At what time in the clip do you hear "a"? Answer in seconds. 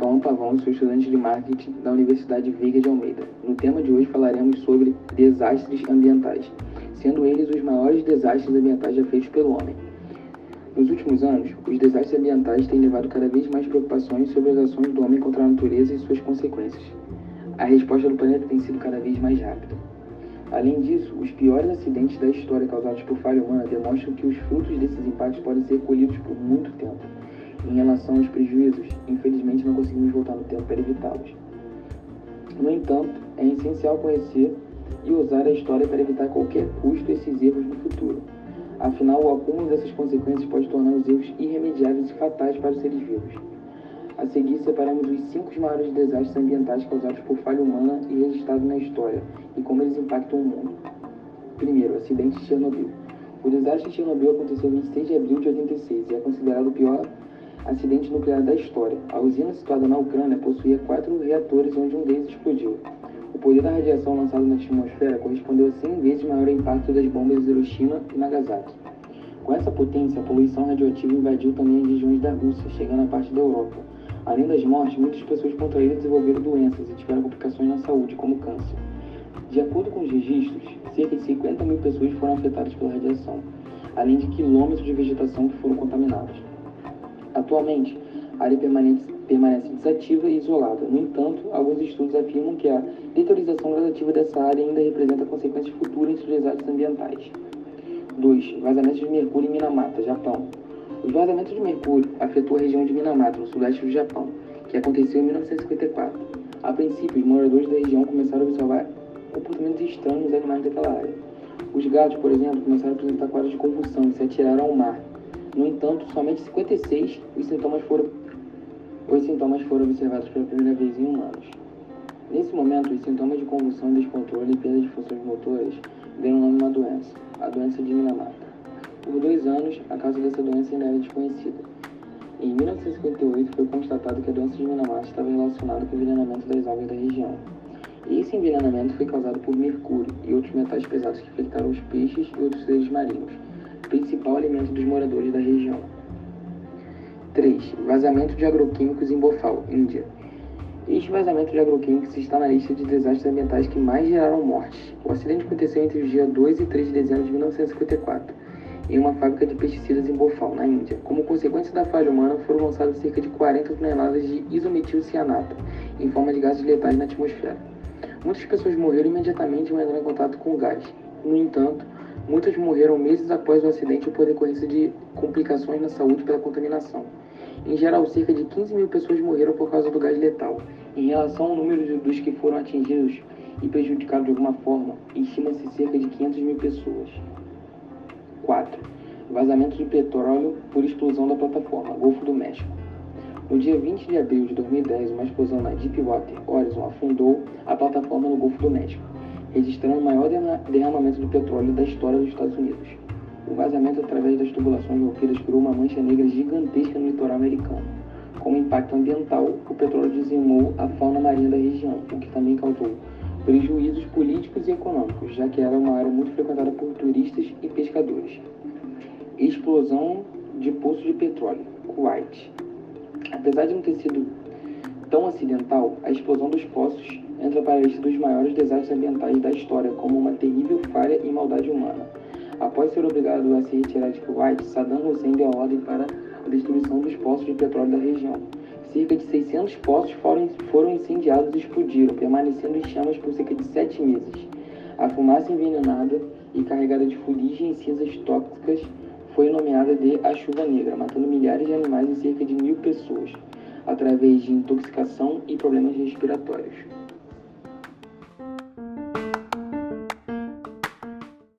15.44-15.48, 17.58-17.66, 35.46-35.50, 36.24-36.28, 44.16-44.26, 59.12-59.20, 65.68-65.72, 70.20-70.24, 88.38-88.44, 92.68-92.82, 102.56-102.60, 106.62-106.72, 108.44-108.48, 112.92-112.94, 126.62-126.66, 127.40-127.48, 129.90-129.96, 134.30-134.32, 197.66-197.74, 210.78-210.86, 226.04-226.10, 227.74-227.80, 233.54-233.62, 236.44-236.48, 244.98-245.08, 250.22-250.34